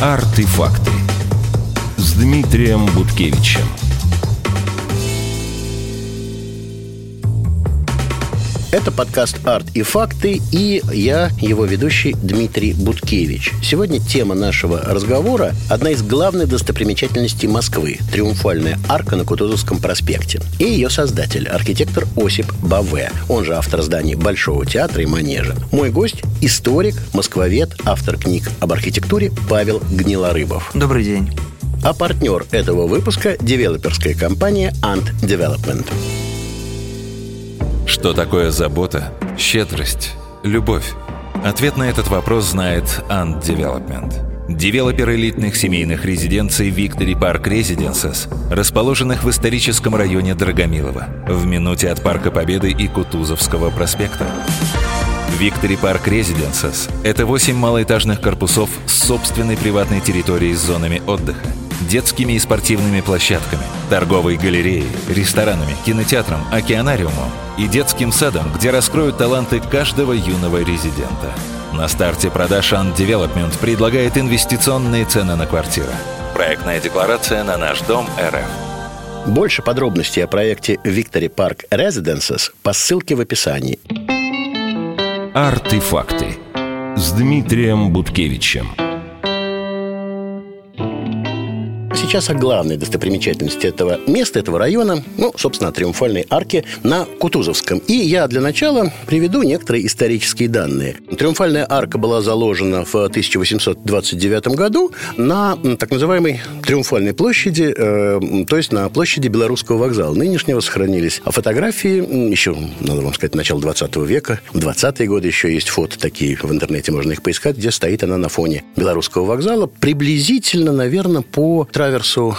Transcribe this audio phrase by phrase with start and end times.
[0.00, 0.92] Артефакты
[1.96, 3.87] с Дмитрием Буткевичем.
[8.70, 13.52] Это подкаст «Арт и факты» и я, его ведущий Дмитрий Буткевич.
[13.62, 20.42] Сегодня тема нашего разговора– одна из главных достопримечательностей Москвы– Триумфальная арка на Кутузовском проспекте.
[20.58, 25.56] И ее создатель– архитектор Осип Баве, он же автор зданий Большого театра и Манежа.
[25.72, 30.72] Мой гость– историк, москвовед, автор книг об архитектуре Павел Гнилорыбов.
[30.74, 31.30] Добрый день.
[31.82, 35.86] А партнер этого выпуска– девелоперская компания «Ant Development».
[37.88, 40.92] Что такое забота, щедрость, любовь?
[41.42, 44.46] Ответ на этот вопрос знает Ant Development.
[44.46, 52.02] Девелопер элитных семейных резиденций Victory Park Residences, расположенных в историческом районе Дорогомилово, в минуте от
[52.02, 54.26] Парка Победы и Кутузовского проспекта.
[55.40, 61.46] Victory Park Residences– это 8 малоэтажных корпусов с собственной приватной территорией с зонами отдыха,
[61.80, 69.60] детскими и спортивными площадками, торговой галереей, ресторанами, кинотеатром, океанариумом и детским садом, где раскроют таланты
[69.60, 71.32] каждого юного резидента.
[71.72, 75.92] На старте продаж Ant Development предлагает инвестиционные цены на квартиры.
[76.34, 78.68] Проектная декларация на наш дом РФ.
[79.28, 83.78] Больше подробностей о проекте Victory Park Residences по ссылке в описании.
[85.34, 86.38] Артефакты
[86.96, 88.87] с Дмитрием Буткевичем.
[92.08, 97.80] Сейчас о главной достопримечательности этого места, этого района, ну, собственно, о Триумфальной арке на Кутузовском.
[97.80, 100.96] И я для начала приведу некоторые исторические данные.
[101.18, 108.72] Триумфальная арка была заложена в 1829 году на так называемой Триумфальной площади, э, то есть
[108.72, 110.14] на площади Белорусского вокзала.
[110.14, 114.40] Нынешнего сохранились фотографии, еще, надо вам сказать, начала 20 века.
[114.54, 118.16] В 20-е годы еще есть фото такие, в интернете можно их поискать, где стоит она
[118.16, 119.66] на фоне Белорусского вокзала.
[119.66, 121.97] Приблизительно, наверное, по траверсу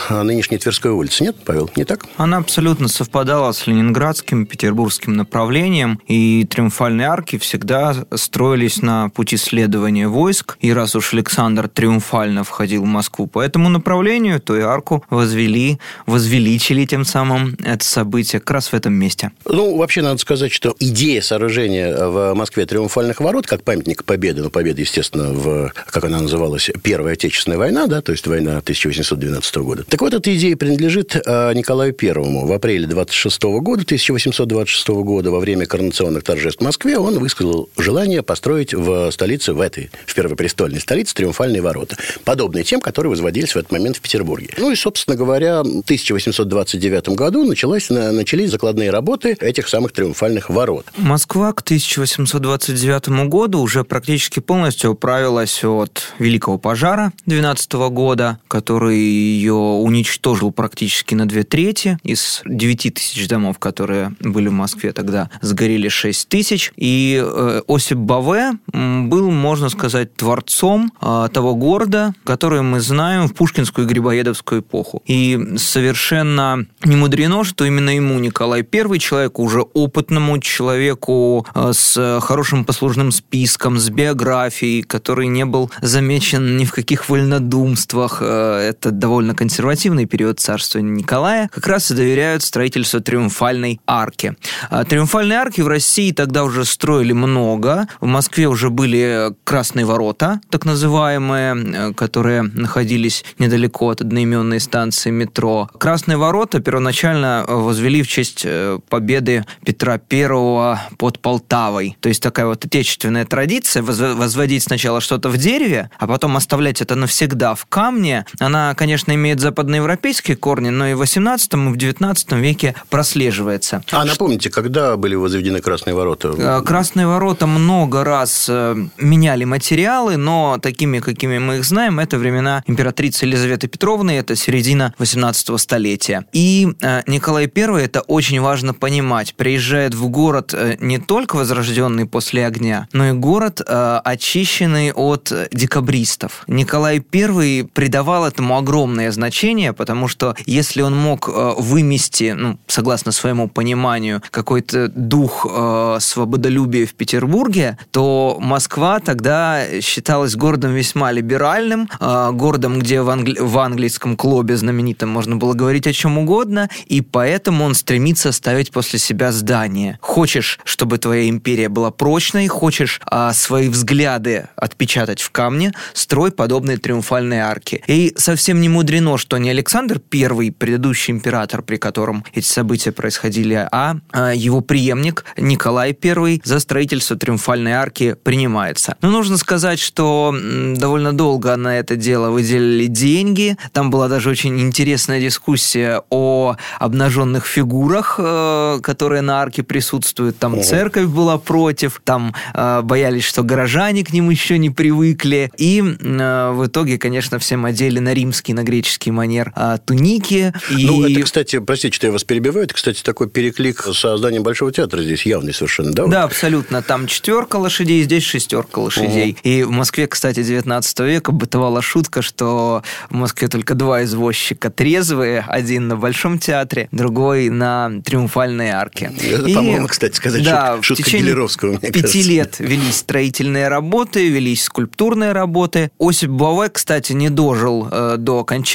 [0.10, 1.24] а, нынешней Тверской улицы.
[1.24, 2.06] Нет, Павел, не так?
[2.18, 10.08] Она абсолютно совпадала с ленинградским, петербургским направлением, и триумфальные арки всегда строились на пути следования
[10.08, 15.04] войск, и раз уж Александр триумфально входил в Москву по этому направлению, то и арку
[15.10, 19.32] возвели, возвеличили тем самым это событие как раз в этом месте.
[19.46, 24.50] Ну, вообще, надо сказать, что идея сооружения в Москве триумфальных ворот, как памятник Победы, ну,
[24.50, 29.84] Победа, естественно, в, как она называлась, Первая Отечественная война, да, то есть война 1812 года.
[29.84, 32.46] Так вот, эта идея принадлежит э, Николаю Первому.
[32.46, 38.24] В апреле 26 года, 1826 года, во время коронационных торжеств в Москве, он высказал желание
[38.24, 43.58] построить в столице, в этой, в первопрестольной столице, триумфальные ворота, подобные тем, которые возводились в
[43.58, 44.50] этот момент в Петербурге.
[44.58, 50.86] Ну и, собственно говоря, в 1829 году началась, начались закладные работы этих самых триумфальных ворот.
[50.98, 59.54] Москва к 1829 году уже практически полностью управилась от Великого пожара 12 года, который ее
[59.54, 61.98] уничтожил практически на две трети.
[62.04, 66.72] Из 9 тысяч домов, которые были в Москве тогда, сгорели 6 тысяч.
[66.76, 73.34] И э, Осип Баве был, можно сказать, творцом э, того города, который мы знаем в
[73.34, 75.02] Пушкинскую и Грибоедовскую эпоху.
[75.06, 82.20] И совершенно не мудрено, что именно ему Николай I, человеку уже опытному, человеку э, с
[82.22, 88.22] хорошим послужным списком, с биографией, который не был замечен ни в каких вольнодумствах.
[88.22, 94.36] Это довольно консервативный период царствования Николая, как раз и доверяют строительство Триумфальной арки.
[94.70, 97.88] А, Триумфальные арки в России тогда уже строили много.
[98.00, 105.10] В Москве уже были Красные ворота, так называемые, э, которые находились недалеко от одноименной станции
[105.10, 105.70] метро.
[105.78, 111.98] Красные ворота первоначально возвели в честь э, победы Петра I под Полтавой.
[112.00, 116.96] То есть такая вот отечественная традиция возводить сначала что-то в дереве, а потом оставлять это
[116.96, 118.26] навсегда в камне.
[118.40, 123.84] Она, конечно, имеет западноевропейские корни, но и в 18 и в 19 веке прослеживается.
[123.92, 126.34] А напомните, когда были возведены Красные ворота?
[126.38, 132.18] Э, Красные ворота много раз э, меняли материалы, но такими, какими мы их знаем, это
[132.18, 136.26] времена императрицы Елизаветы Петровны, это середина 18 столетия.
[136.34, 142.46] И э, Николай I, это очень важно понимать, приезжает в город не только возрожденный после
[142.46, 146.44] огня, но и город, очищенный от декабристов.
[146.48, 152.58] Николай I придавал этому огромное двойное значение, потому что если он мог э, вымести, ну,
[152.68, 161.12] согласно своему пониманию, какой-то дух э, свободолюбия в Петербурге, то Москва тогда считалась городом весьма
[161.12, 166.18] либеральным, э, городом, где в, англи- в английском клубе знаменитом можно было говорить о чем
[166.18, 169.98] угодно, и поэтому он стремится оставить после себя здание.
[170.02, 176.78] Хочешь, чтобы твоя империя была прочной, хочешь э, свои взгляды отпечатать в камне, строй подобные
[176.78, 177.82] триумфальные арки.
[177.88, 183.68] И совсем не мудрено, что не Александр I, предыдущий император, при котором эти события происходили,
[183.72, 188.98] а, а его преемник Николай I за строительство триумфальной арки принимается.
[189.02, 190.36] Но нужно сказать, что
[190.76, 193.58] довольно долго на это дело выделили деньги.
[193.72, 200.38] Там была даже очень интересная дискуссия о обнаженных фигурах, э, которые на арке присутствуют.
[200.38, 200.64] Там угу.
[200.64, 205.52] церковь была против, там э, боялись, что горожане к ним еще не привыкли.
[205.58, 209.54] И э, в итоге, конечно, всем одели на римский, на греческий манер
[209.86, 210.54] туники.
[210.70, 210.86] И...
[210.86, 214.72] Ну, это, кстати, простите, что я вас перебиваю, это, кстати, такой переклик с созданием Большого
[214.72, 216.08] театра здесь явный совершенно, да?
[216.08, 216.82] Да, абсолютно.
[216.82, 219.32] Там четверка лошадей, здесь шестерка лошадей.
[219.32, 219.40] Угу.
[219.44, 225.46] И в Москве, кстати, 19 века бытовала шутка, что в Москве только два извозчика трезвые,
[225.48, 229.12] один на Большом театре, другой на Триумфальной арке.
[229.22, 232.30] Это, и, по-моему, кстати, сказать, да, шутка, шутка в течение Гелеровского, мне пяти кажется.
[232.30, 235.92] лет велись строительные работы, велись скульптурные работы.
[236.00, 238.69] Осип Баве, кстати, не дожил э, до окончания.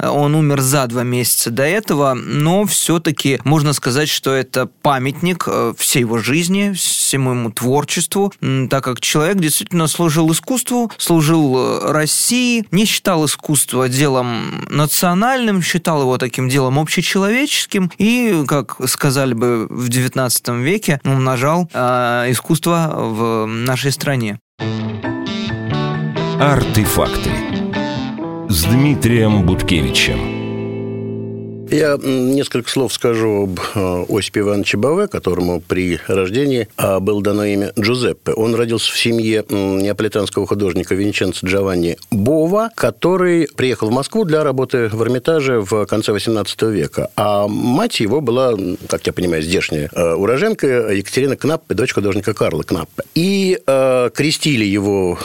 [0.00, 5.72] Он умер за два месяца до этого, но все-таки можно сказать, что это памятник э,
[5.76, 8.32] всей его жизни, всему ему творчеству,
[8.68, 16.02] так как человек действительно служил искусству, служил э, России, не считал искусство делом национальным, считал
[16.02, 23.46] его таким делом общечеловеческим и, как сказали бы в XIX веке, умножал э, искусство в
[23.46, 24.38] нашей стране.
[26.40, 27.30] Артефакты
[28.48, 30.37] с Дмитрием Буткевичем.
[31.70, 37.44] Я несколько слов скажу об э, Осипе Ивановиче Баве, которому при рождении а, было дано
[37.44, 38.32] имя Джузеппе.
[38.32, 44.88] Он родился в семье неаполитанского художника Винченцо Джованни Бова, который приехал в Москву для работы
[44.88, 47.10] в Эрмитаже в конце XVIII века.
[47.16, 48.54] А мать его была,
[48.88, 53.02] как я понимаю, здешняя э, уроженка Екатерина Кнаппе, дочь художника Карла Кнаппе.
[53.14, 55.18] И э, крестили его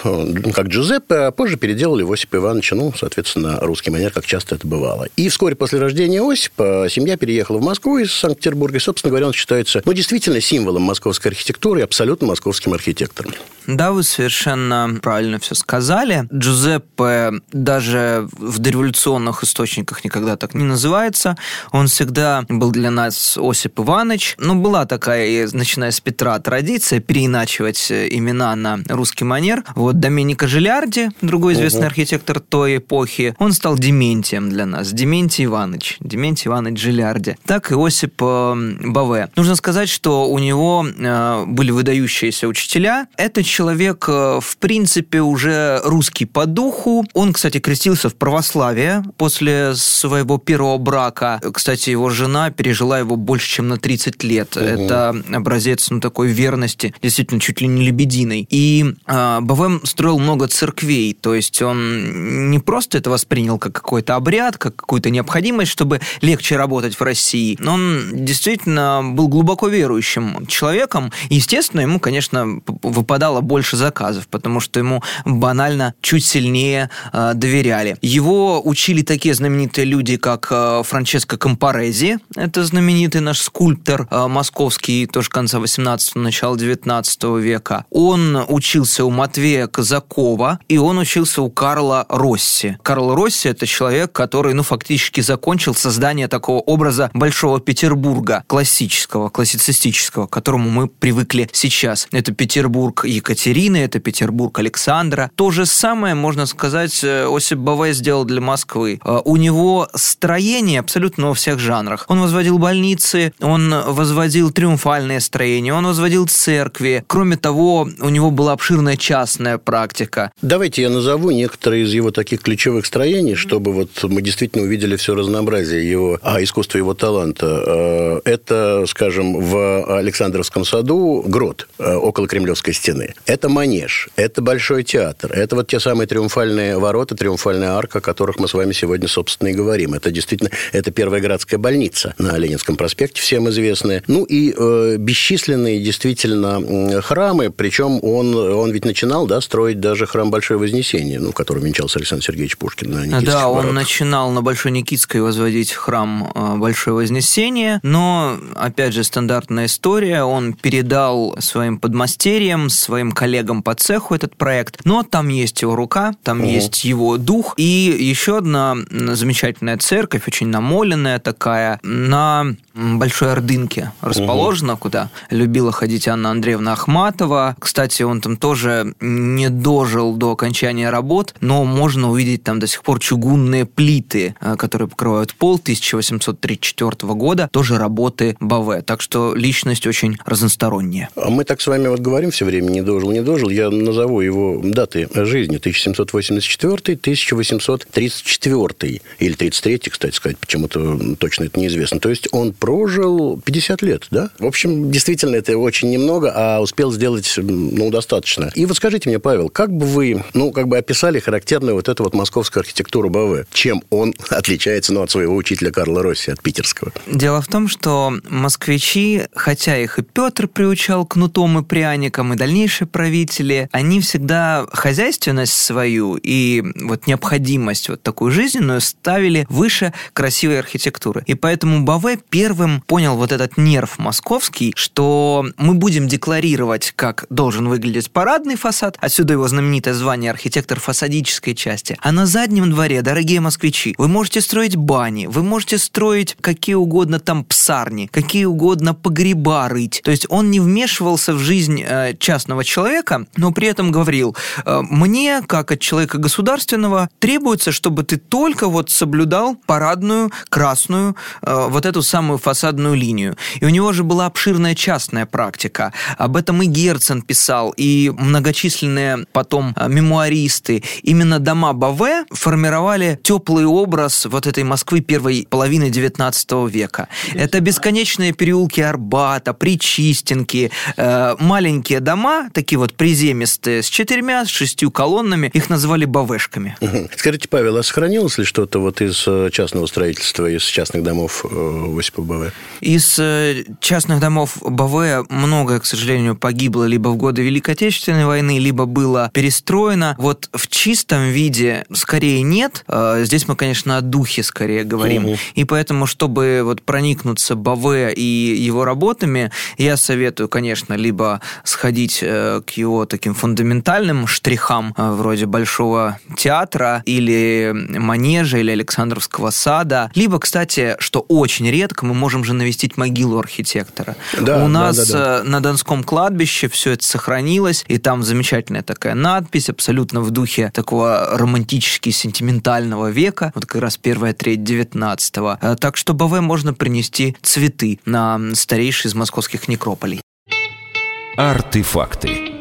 [0.53, 4.67] как Джузеппе, а позже переделали в Осипа Ивановича, ну, соответственно, русский манер, как часто это
[4.67, 5.07] бывало.
[5.15, 8.77] И вскоре после рождения Осипа семья переехала в Москву из Санкт-Петербурга.
[8.77, 13.33] И, собственно говоря, он считается, ну, действительно символом московской архитектуры и абсолютно московским архитектором.
[13.67, 16.27] Да, вы совершенно правильно все сказали.
[16.33, 21.37] Джузеппе даже в дореволюционных источниках никогда так не называется.
[21.71, 24.35] Он всегда был для нас Осип Иванович.
[24.37, 29.63] Ну, была такая, начиная с Петра, традиция переиначивать имена на русский манер.
[29.75, 31.87] Вот Доменико Жилярди, другой известный угу.
[31.87, 34.91] архитектор той эпохи, он стал Дементием для нас.
[34.91, 35.97] Дементий Иванович.
[35.99, 37.37] Дементий Иванович Жилярди.
[37.45, 39.29] Так и Осип э, Баве.
[39.35, 43.07] Нужно сказать, что у него э, были выдающиеся учителя.
[43.17, 47.05] Это человек, э, в принципе, уже русский по духу.
[47.13, 51.41] Он, кстати, крестился в православие после своего первого брака.
[51.53, 54.55] Кстати, его жена пережила его больше, чем на 30 лет.
[54.55, 54.65] Угу.
[54.65, 58.47] Это образец ну, такой верности, действительно, чуть ли не лебединой.
[58.49, 64.15] И э, БВМ строил много церквей, то есть он не просто это воспринял как какой-то
[64.15, 67.57] обряд, как какую-то необходимость, чтобы легче работать в России.
[67.65, 71.11] Он действительно был глубоко верующим человеком.
[71.29, 77.97] естественно, ему, конечно, выпадало больше заказов, потому что ему банально чуть сильнее э, доверяли.
[78.01, 85.07] Его учили такие знаменитые люди, как э, Франческо Компарези, это знаменитый наш скульптор э, московский,
[85.07, 87.85] тоже конца 18-го, начала 19 века.
[87.89, 92.77] Он учился у Матвея Казакова, и он учился у Карла Росси.
[92.83, 100.27] Карл Росси– это человек, который, ну, фактически закончил создание такого образа Большого Петербурга, классического, классицистического,
[100.27, 102.07] к которому мы привыкли сейчас.
[102.11, 105.31] Это Петербург Екатерины, это Петербург Александра.
[105.35, 108.99] То же самое, можно сказать, э, Осип Баве сделал для Москвы.
[109.05, 112.05] Э, у него строение абсолютно во всех жанрах.
[112.09, 117.05] Он возводил больницы, он возводил триумфальные строения, он возводил церкви.
[117.07, 120.33] Кроме того, у него была обширная частная практика.
[120.41, 125.15] Давайте я назову некоторые из его таких ключевых строений, чтобы вот мы действительно увидели все
[125.15, 133.13] разнообразие его, а искусство его таланта, это, скажем, в Александровском саду грот около Кремлевской стены.
[133.25, 138.39] Это манеж, это большой театр, это вот те самые триумфальные ворота, триумфальная арка, о которых
[138.39, 139.93] мы с вами сегодня, собственно, и говорим.
[139.93, 144.03] Это действительно, это первая городская больница на Ленинском проспекте, всем известная.
[144.07, 150.31] Ну и э, бесчисленные действительно храмы, причем он, он ведь начинал, да, строить даже храм
[150.31, 153.69] Большое Вознесение, ну, в котором венчался Александр Сергеевич Пушкин на Никитских Да, воротах.
[153.69, 160.23] он начинал на Большой Никитской возводить храм э, Большое Вознесение, но, опять же, стандартная история,
[160.23, 166.13] он передал своим подмастерьям, своим коллегам по цеху этот проект, но там есть его рука,
[166.23, 166.47] там угу.
[166.47, 167.63] есть его дух, и
[167.99, 174.83] еще одна замечательная церковь, очень намоленная такая, на Большой Ордынке расположена, угу.
[174.83, 177.55] куда любила ходить Анна Андреевна Ахматова.
[177.59, 182.83] Кстати, он там тоже не дожил до окончания работ, но можно увидеть там до сих
[182.83, 188.81] пор чугунные плиты, э, которые покрывают пол 1834 года, тоже работы Баве.
[188.81, 191.09] Так что личность очень разносторонняя.
[191.15, 193.49] А мы так с вами вот говорим все время, не дожил, не дожил.
[193.49, 195.57] Я назову его даты жизни.
[195.57, 201.99] 1784, 1834 или 33, кстати сказать, почему-то точно это неизвестно.
[201.99, 204.29] То есть он прожил 50 лет, да?
[204.39, 208.51] В общем, действительно, это очень немного, а успел сделать, ну, достаточно.
[208.55, 212.03] И вот скажите мне, Павел, как бы вы, ну, как бы описали характерную вот эту
[212.03, 213.47] вот московскую архитектуру БВ?
[213.53, 216.91] Чем он отличается, ну, от своего учителя Карла Росси, от питерского?
[217.07, 222.87] Дело в том, что москвичи, хотя их и Петр приучал кнутом и пряникам, и дальнейшие
[222.87, 231.23] правители, они всегда хозяйственность свою и вот необходимость вот такую жизненную ставили выше красивой архитектуры.
[231.25, 237.67] И поэтому Баве первым понял вот этот нерв московский, что мы будем декларировать, как должен
[237.67, 241.97] выглядеть парадный фасад, отсюда его знаменитое звание архитектор фасадической части.
[242.01, 247.19] А на заднем дворе, дорогие москвичи, вы можете строить бани, вы можете строить какие угодно
[247.19, 250.01] там псарни, какие угодно погреба рыть.
[250.03, 254.35] То есть он не вмешивался в жизнь э, частного человека, но при этом говорил,
[254.65, 261.67] э, мне, как от человека государственного, требуется, чтобы ты только вот соблюдал парадную, красную, э,
[261.69, 263.35] вот эту самую фасадную линию.
[263.59, 265.93] И у него же была обширная частная практика.
[266.17, 270.83] Об этом и Герцен писал, и многочисленные потом а, мемуаристы.
[271.01, 277.07] Именно дома Баве формировали теплый образ вот этой Москвы первой половины XIX века.
[277.33, 284.91] Это бесконечные переулки Арбата, Причистенки, э, маленькие дома, такие вот приземистые, с четырьмя, с шестью
[284.91, 286.77] колоннами, их называли Бавешками.
[287.17, 291.97] Скажите, Павел, а сохранилось ли что-то вот из э, частного строительства, из частных домов э,
[291.97, 292.51] Осипа БВ?
[292.81, 298.59] Из э, частных домов БВ многое, к сожалению, погибло либо в годы Великой Отечественной войны,
[298.59, 300.15] либо было перестроено.
[300.17, 302.85] Вот в чистом виде скорее нет.
[303.21, 305.22] Здесь мы, конечно, о духе скорее говорим.
[305.25, 305.37] Угу.
[305.55, 312.61] И поэтому, чтобы вот проникнуться БВ и его работами, я советую, конечно, либо сходить э,
[312.65, 320.95] к его таким фундаментальным штрихам, вроде Большого театра или Манежа, или Александровского сада, либо, кстати,
[320.99, 324.15] что очень редко, мы можем же навестить могилу архитектора.
[324.39, 325.49] Да, У нас да, да, да.
[325.49, 331.37] на Донском кладбище все это сохранилось, и там замечательная такая надпись, абсолютно в духе такого
[331.37, 335.12] романтически сентиментального века, вот как раз первая треть 19-го.
[335.61, 340.21] Э, так что БВ можно принести цветы на старейший из московских некрополей.
[341.37, 342.51] Артефакты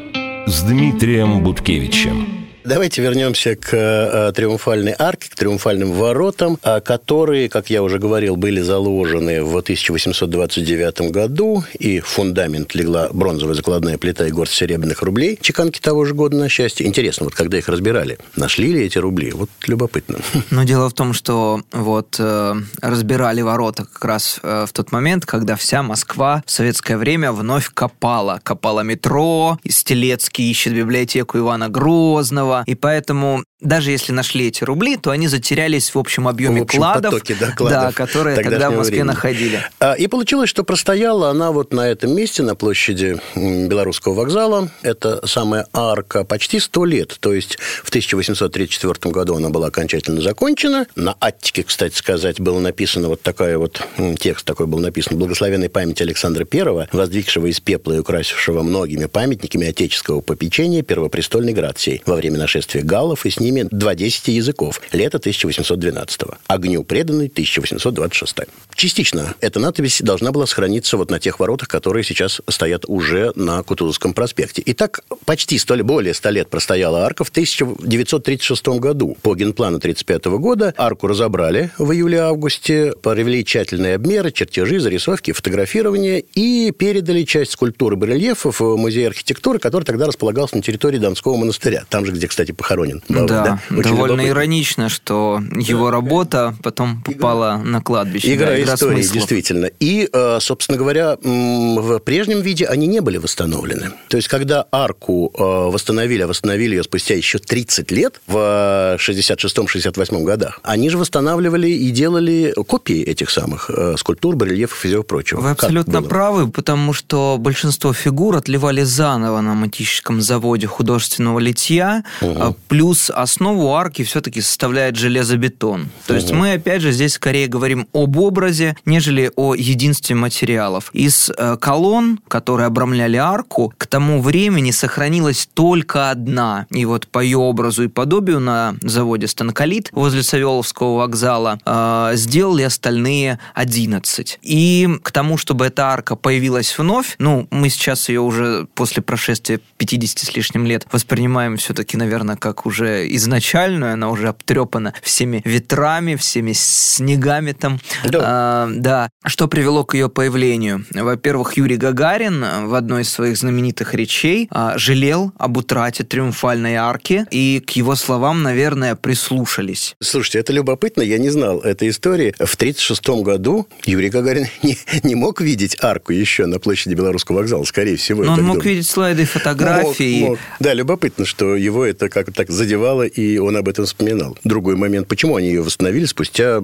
[0.47, 2.42] с Дмитрием Буткевичем.
[2.65, 8.37] Давайте вернемся к э, Триумфальной арке, к Триумфальным воротам, э, которые, как я уже говорил,
[8.37, 15.01] были заложены в 1829 году, и в фундамент легла бронзовая закладная плита и горсть серебряных
[15.01, 16.87] рублей, чеканки того же года на счастье.
[16.87, 19.31] Интересно, вот когда их разбирали, нашли ли эти рубли?
[19.31, 20.19] Вот любопытно.
[20.49, 25.25] Но дело в том, что вот э, разбирали ворота как раз э, в тот момент,
[25.25, 28.39] когда вся Москва в советское время вновь копала.
[28.41, 35.11] Копала метро, Стелецкий ищет библиотеку Ивана Грозного, И поэтому даже если нашли эти рубли, то
[35.11, 38.75] они затерялись в общем объеме в общем кладов, потоке, да, кладов да, которые тогда в
[38.75, 39.07] Москве времени.
[39.07, 39.61] находили.
[39.79, 44.69] А, и получилось, что простояла она вот на этом месте, на площади Белорусского вокзала.
[44.81, 47.17] Это самая арка почти сто лет.
[47.19, 50.85] То есть в 1834 году она была окончательно закончена.
[50.95, 53.81] На аттике, кстати сказать, было написано вот такая вот
[54.19, 59.67] текст такой был написан «Благословенной памяти Александра I, воздвигшего из пепла и украсившего многими памятниками
[59.67, 64.81] отеческого попечения первопрестольной Грации во время нашествия галлов и с ними ними два десяти языков.
[64.91, 66.21] Лето 1812.
[66.47, 68.35] Огню преданный 1826.
[68.75, 73.63] Частично эта надпись должна была сохраниться вот на тех воротах, которые сейчас стоят уже на
[73.63, 74.61] Кутузовском проспекте.
[74.61, 77.23] И так почти сто, более ста лет простояла арка.
[77.23, 84.79] В 1936 году по генплану 1935 года арку разобрали в июле-августе, провели тщательные обмеры, чертежи,
[84.79, 90.97] зарисовки, фотографирование и передали часть скульптуры барельефов в музей архитектуры, который тогда располагался на территории
[90.97, 91.83] Донского монастыря.
[91.89, 93.01] Там же, где, кстати, похоронен.
[93.09, 93.83] Бабы, да, да?
[93.83, 94.29] довольно любопытно.
[94.29, 98.33] иронично, что его работа потом попала на кладбище.
[98.33, 99.13] Игра, да, игра истории, смыслов.
[99.13, 99.65] действительно.
[99.79, 103.91] И, э, собственно говоря, в прежнем виде они не были восстановлены.
[104.09, 110.23] То есть, когда арку э, восстановили, а восстановили ее спустя еще 30 лет, в 66-68
[110.23, 115.41] годах, они же восстанавливали и делали копии этих самых э, скульптур, барельефов и всего прочего.
[115.41, 122.55] Вы абсолютно правы, потому что большинство фигур отливали заново на матическом заводе художественного литья, угу.
[122.67, 125.89] плюс основу арки все-таки составляет железобетон.
[126.07, 126.21] То угу.
[126.21, 130.89] есть мы, опять же, здесь скорее говорим об образе, нежели о единстве материалов.
[130.93, 136.67] Из э, колонн, которые обрамляли арку, к тому времени сохранилась только одна.
[136.69, 142.63] И вот по ее образу и подобию на заводе Станколит возле Савеловского вокзала э, сделали
[142.63, 144.39] остальные 11.
[144.41, 149.59] И к тому, чтобы эта арка появилась вновь, ну, мы сейчас ее уже после прошествия
[149.77, 156.15] 50 с лишним лет воспринимаем все-таки, наверное, как уже изначальную, она уже обтрепана всеми ветрами,
[156.15, 157.79] всеми снегами там.
[158.05, 158.19] Да.
[158.23, 159.09] А, да.
[159.25, 160.85] Что привело к ее появлению?
[160.91, 167.25] Во-первых, Юрий Гагарин в одной из своих знаменитых речей а, жалел об утрате триумфальной арки,
[167.31, 169.95] и к его словам, наверное, прислушались.
[170.01, 172.31] Слушайте, это любопытно, я не знал этой истории.
[172.33, 177.63] В 1936 году Юрий Гагарин не, не мог видеть арку еще на площади Белорусского вокзала,
[177.63, 178.23] скорее всего.
[178.23, 178.69] Но он мог думаю.
[178.69, 180.21] видеть слайды фотографии.
[180.21, 180.39] Мог, мог.
[180.59, 184.37] Да, любопытно, что его это как так задевало, и он об этом вспоминал.
[184.43, 186.61] Другой момент, почему они ее восстановили спустя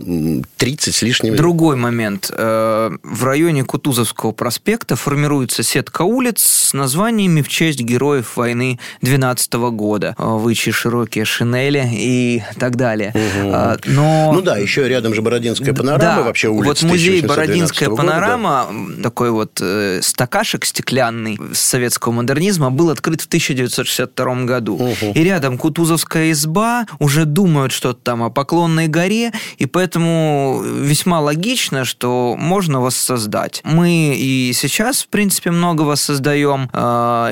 [0.58, 1.38] 30 с лишним лет?
[1.38, 2.32] Другой момент.
[2.34, 9.54] Э, в районе Кутузовского проспекта формируется сетка улиц с названиями в честь героев войны 12
[9.72, 10.16] года.
[10.18, 13.14] Э, Вычи широкие шинели и так далее.
[13.14, 13.92] Угу.
[13.94, 14.32] Но...
[14.34, 18.96] Ну да, еще рядом же Бородинская панорама, да, вообще улица Вот музей Бородинская панорама, года,
[18.98, 19.04] да.
[19.04, 24.76] такой вот э, стакашек стеклянный советского модернизма, был открыт в 1962 году.
[24.76, 25.12] Угу.
[25.14, 31.86] И рядом Кутузовская изба, уже думают что-то там о Поклонной горе, и поэтому весьма логично,
[31.86, 33.62] что можно воссоздать.
[33.64, 36.80] Мы и сейчас, в принципе, много воссоздаем, э,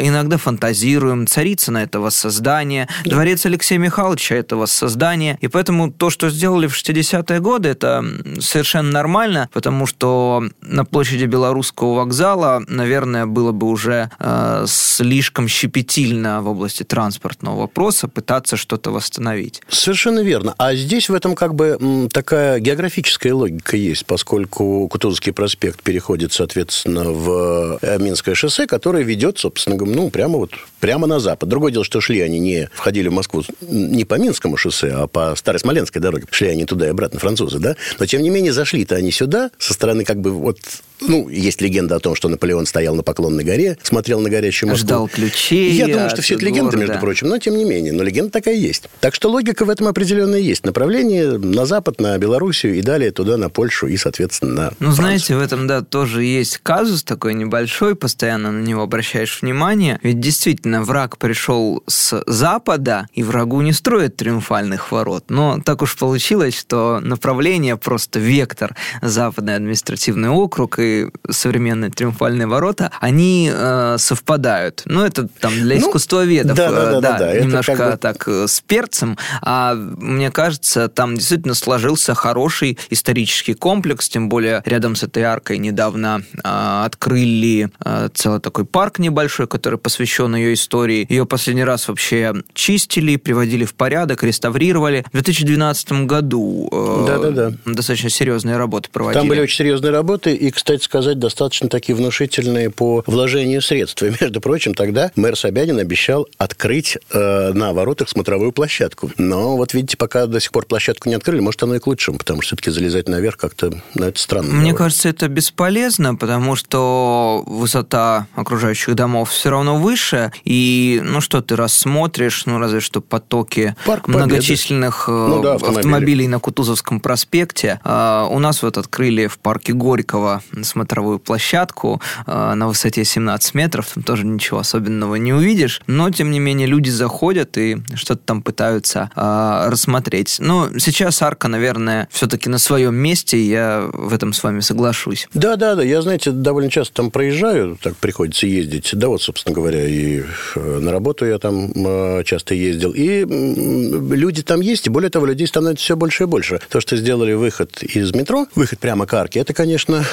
[0.02, 6.30] иногда фантазируем, царица на это воссоздание, дворец Алексея Михайловича это воссоздание, и поэтому то, что
[6.30, 8.04] сделали в 60-е годы, это
[8.40, 16.42] совершенно нормально, потому что на площади Белорусского вокзала, наверное, было бы уже э, слишком щепетильно
[16.42, 19.62] в области транспортного вопроса пытаться что-то восстановить.
[19.70, 20.56] Совершенно верно.
[20.58, 27.12] А здесь в этом как бы такая географическая логика есть, поскольку Кутузовский проспект переходит, соответственно,
[27.12, 31.50] в э, Минское шоссе, которое ведет, собственно, ну, прямо вот прямо на запад.
[31.50, 35.36] Другое дело, что шли они не входили в Москву не по Минскому шоссе, а по
[35.36, 36.26] Старой Смоленской дороге.
[36.32, 37.76] Шли они туда и обратно, французы, да?
[38.00, 40.60] Но, тем не менее, зашли-то они сюда со стороны как бы вот
[41.02, 44.88] ну, есть легенда о том, что Наполеон стоял на Поклонной горе, смотрел на горящую Москву.
[44.88, 45.72] Ждал ключей.
[45.72, 46.78] Я думаю, что все это легенда, города.
[46.78, 47.94] между прочим, но тем не менее.
[47.94, 48.90] Но легенда такая есть.
[49.00, 50.66] Так что логика в этом определенная есть.
[50.66, 55.36] Направление на запад, на Белоруссию и далее туда, на Польшу и, соответственно, на Ну, знаете,
[55.36, 60.00] в этом, да, тоже есть казус такой небольшой, постоянно на него обращаешь внимание.
[60.04, 65.26] Ведь действительно, враг пришел с запада, и врагу не строят триумфальных ворот.
[65.30, 70.87] Но так уж получилось, что направление, просто вектор, западный административный округ, и
[71.30, 74.84] современные триумфальные ворота, они э, совпадают.
[74.86, 77.98] Ну, это там для ну, искусствоведов, да, да, да, да, да, немножко как бы...
[77.98, 79.18] так э, с перцем.
[79.42, 85.58] А мне кажется, там действительно сложился хороший исторический комплекс, тем более рядом с этой аркой
[85.58, 91.06] недавно э, открыли э, целый такой парк небольшой, который посвящен ее истории.
[91.10, 95.04] Ее последний раз вообще чистили, приводили в порядок, реставрировали.
[95.08, 97.54] В 2012 году э, да, да, да.
[97.66, 99.20] достаточно серьезные работы проводили.
[99.20, 104.04] Там были очень серьезные работы, и, кстати, кстати сказать, достаточно такие внушительные по вложению средств.
[104.04, 109.12] И, между прочим, тогда мэр Собянин обещал открыть э, на воротах смотровую площадку.
[109.18, 112.18] Но вот видите, пока до сих пор площадку не открыли, может, оно и к лучшему,
[112.18, 114.50] потому что все-таки залезать наверх как-то, ну, это странно.
[114.50, 114.78] Мне довольно.
[114.78, 121.56] кажется, это бесполезно, потому что высота окружающих домов все равно выше, и, ну, что ты
[121.56, 125.80] рассмотришь, ну, разве что потоки Парк многочисленных э, ну, да, автомобилей.
[125.80, 127.80] автомобилей на Кутузовском проспекте.
[127.84, 133.88] А, у нас вот открыли в парке Горького смотровую площадку э, на высоте 17 метров,
[133.94, 138.42] там тоже ничего особенного не увидишь, но, тем не менее, люди заходят и что-то там
[138.42, 140.38] пытаются э, рассмотреть.
[140.40, 145.28] Но сейчас арка, наверное, все-таки на своем месте, я в этом с вами соглашусь.
[145.34, 149.56] Да, да, да, я, знаете, довольно часто там проезжаю, так приходится ездить, да, вот, собственно
[149.56, 150.24] говоря, и
[150.56, 155.26] э, на работу я там э, часто ездил, и люди там есть, и более того,
[155.26, 156.60] людей становится все больше и больше.
[156.70, 160.04] То, что сделали выход из метро, выход прямо к арке, это, конечно,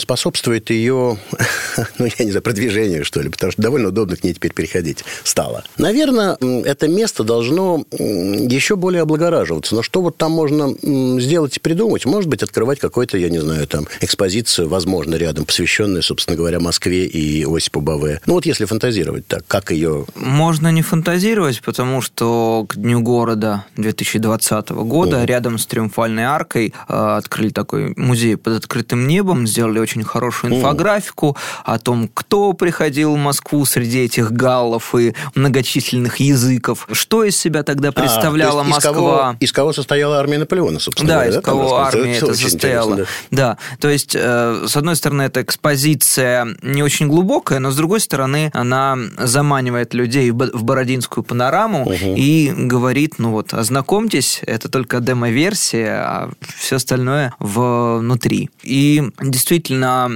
[0.00, 1.18] способствует ее,
[1.98, 5.04] ну, я не знаю, продвижению, что ли, потому что довольно удобно к ней теперь переходить
[5.24, 5.64] стало.
[5.78, 9.74] Наверное, это место должно еще более облагораживаться.
[9.74, 10.74] Но что вот там можно
[11.20, 12.04] сделать и придумать?
[12.04, 17.06] Может быть, открывать какой-то, я не знаю, там, экспозицию, возможно, рядом, посвященную, собственно говоря, Москве
[17.06, 18.20] и Осипу Баве.
[18.26, 20.06] Ну, вот если фантазировать так, как ее...
[20.14, 25.26] Можно не фантазировать, потому что к Дню города 2020 года mm.
[25.26, 31.36] рядом с Триумфальной аркой э, открыли такой музей под открытым небом, сделали очень хорошую инфографику
[31.64, 36.86] о том, кто приходил в Москву среди этих галлов и многочисленных языков.
[36.92, 38.78] Что из себя тогда представляла а, Москва?
[38.78, 41.30] Из кого, из кого состояла армия Наполеона, собственно да, говоря.
[41.30, 42.96] Из да, из кого армия это, это состояла.
[42.96, 43.06] Да.
[43.30, 48.00] да, то есть, э, с одной стороны, эта экспозиция не очень глубокая, но с другой
[48.00, 51.94] стороны, она заманивает людей в Бородинскую панораму угу.
[52.16, 58.50] и говорит, ну вот, ознакомьтесь, это только демо-версия, а все остальное внутри.
[58.62, 59.61] И действительно,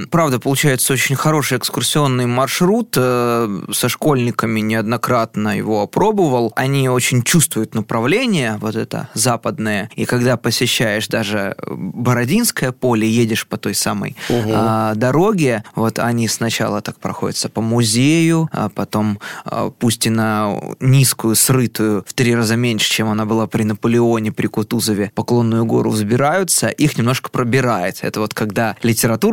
[0.09, 2.95] правда, получается очень хороший экскурсионный маршрут.
[2.97, 6.53] Э, со школьниками неоднократно его опробовал.
[6.55, 9.89] Они очень чувствуют направление, вот это западное.
[9.95, 14.51] И когда посещаешь даже Бородинское поле, едешь по той самой угу.
[14.53, 20.55] а, дороге, вот они сначала так проходятся по музею, а потом, а, пусть и на
[20.79, 25.91] низкую, срытую, в три раза меньше, чем она была при Наполеоне, при Кутузове, Поклонную гору
[25.91, 27.99] взбираются, их немножко пробирает.
[28.01, 28.75] Это вот когда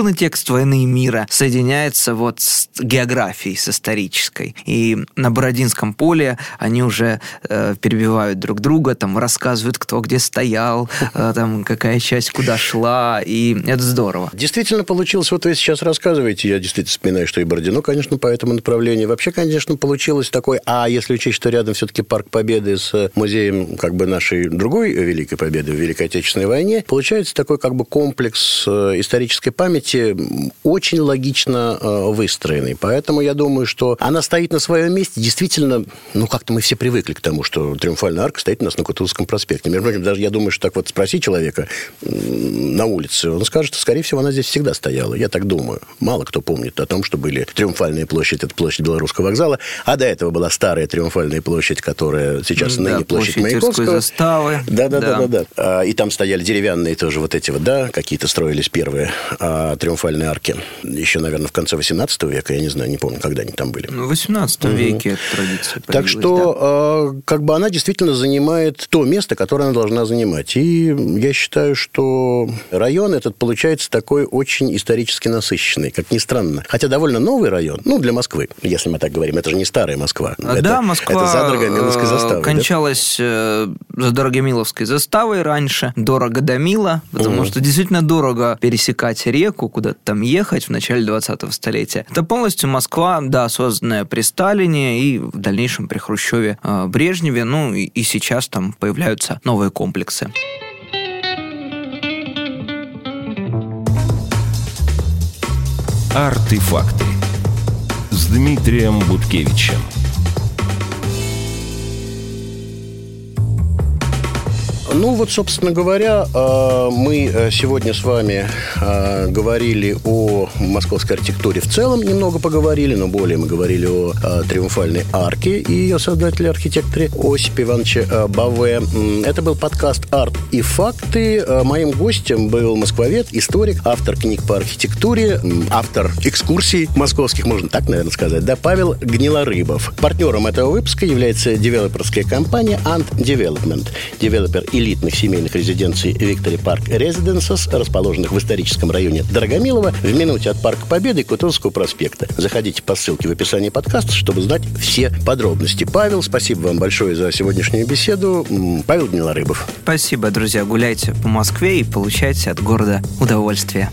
[0.04, 4.54] литературный текст «Войны и мира» соединяется вот с географией, с исторической.
[4.66, 10.90] И на Бородинском поле они уже э, перебивают друг друга, там рассказывают, кто где стоял,
[11.14, 14.30] э, там какая часть куда шла, и это здорово.
[14.32, 18.52] Действительно получилось, вот вы сейчас рассказываете, я действительно вспоминаю, что и Бородино, конечно, по этому
[18.52, 19.08] направлению.
[19.08, 23.94] Вообще, конечно, получилось такой, а если учесть, что рядом все-таки Парк Победы с музеем как
[23.94, 28.94] бы нашей другой Великой Победы в Великой Отечественной войне, получается такой как бы комплекс э,
[28.96, 29.83] исторической памяти
[30.62, 32.76] очень логично э, выстроенный.
[32.76, 35.20] Поэтому я думаю, что она стоит на своем месте.
[35.20, 38.84] Действительно, ну, как-то мы все привыкли к тому, что Триумфальная арка стоит у нас на
[38.84, 39.70] Кутузовском проспекте.
[39.70, 41.68] Между прочим, даже я думаю, что так вот спроси человека
[42.02, 45.14] на улице, он скажет, что, скорее всего, она здесь всегда стояла.
[45.14, 45.80] Я так думаю.
[46.00, 50.04] Мало кто помнит о том, что были Триумфальная площадь, это площадь Белорусского вокзала, а до
[50.04, 53.86] этого была старая Триумфальная площадь, которая сейчас да, ныне площадь, площадь Маяковского.
[53.86, 54.60] заставы.
[54.66, 55.44] Да, да, да, да, да.
[55.56, 60.28] А, и там стояли деревянные тоже вот эти вот, да, какие-то строились первые а, триумфальные
[60.28, 60.56] арки.
[60.82, 63.88] Еще, наверное, в конце 18 века, я не знаю, не помню, когда они там были.
[63.90, 64.74] Ну, в 18 угу.
[64.74, 67.20] веке традиция Так что, да.
[67.24, 70.56] как бы она действительно занимает то место, которое она должна занимать.
[70.56, 76.64] И я считаю, что район этот получается такой очень исторически насыщенный, как ни странно.
[76.68, 79.36] Хотя довольно новый район, ну, для Москвы, если мы так говорим.
[79.36, 80.36] Это же не старая Москва.
[80.42, 82.42] А, это, да, Москва это за Дорогомиловской заставой.
[82.42, 83.68] Кончалась да?
[83.96, 87.46] за Дорогомиловской заставой раньше, дорого до мила, потому угу.
[87.46, 92.06] что действительно дорого пересекать реку, куда-то там ехать в начале 20-го столетия.
[92.10, 97.74] Это полностью Москва, да, созданная при Сталине и в дальнейшем при Хрущеве, э, Брежневе, ну
[97.74, 100.30] и, и сейчас там появляются новые комплексы.
[106.14, 107.04] Артефакты
[108.12, 109.80] с Дмитрием Буткевичем.
[114.92, 118.46] Ну вот, собственно говоря, э, мы э, сегодня с вами
[118.80, 124.12] э, говорили о московской архитектуре в целом, немного поговорили, но более мы говорили о
[124.48, 128.82] Триумфальной арке и ее создателе, архитекторе Осипе Ивановиче Баве.
[129.24, 131.44] Это был подкаст «Арт и факты».
[131.64, 138.12] Моим гостем был москвовед, историк, автор книг по архитектуре, автор экскурсий московских, можно так, наверное,
[138.12, 139.92] сказать, да, Павел Гнилорыбов.
[140.00, 143.88] Партнером этого выпуска является девелоперская компания Ant Development.
[144.20, 150.60] Девелопер элитных семейных резиденций Victory Park Residences, расположенных в историческом районе Дорогомилово, в минуте от
[150.60, 152.28] Парка Победы и Кутузовского проспекта.
[152.36, 155.84] Заходите по ссылке в описании подкаста, чтобы знать все подробности.
[155.84, 158.46] Павел, спасибо вам большое за сегодняшнюю беседу.
[158.86, 159.66] Павел Гнилорыбов.
[159.82, 160.64] Спасибо, друзья.
[160.64, 163.90] Гуляйте по Москве и получайте от города удовольствие.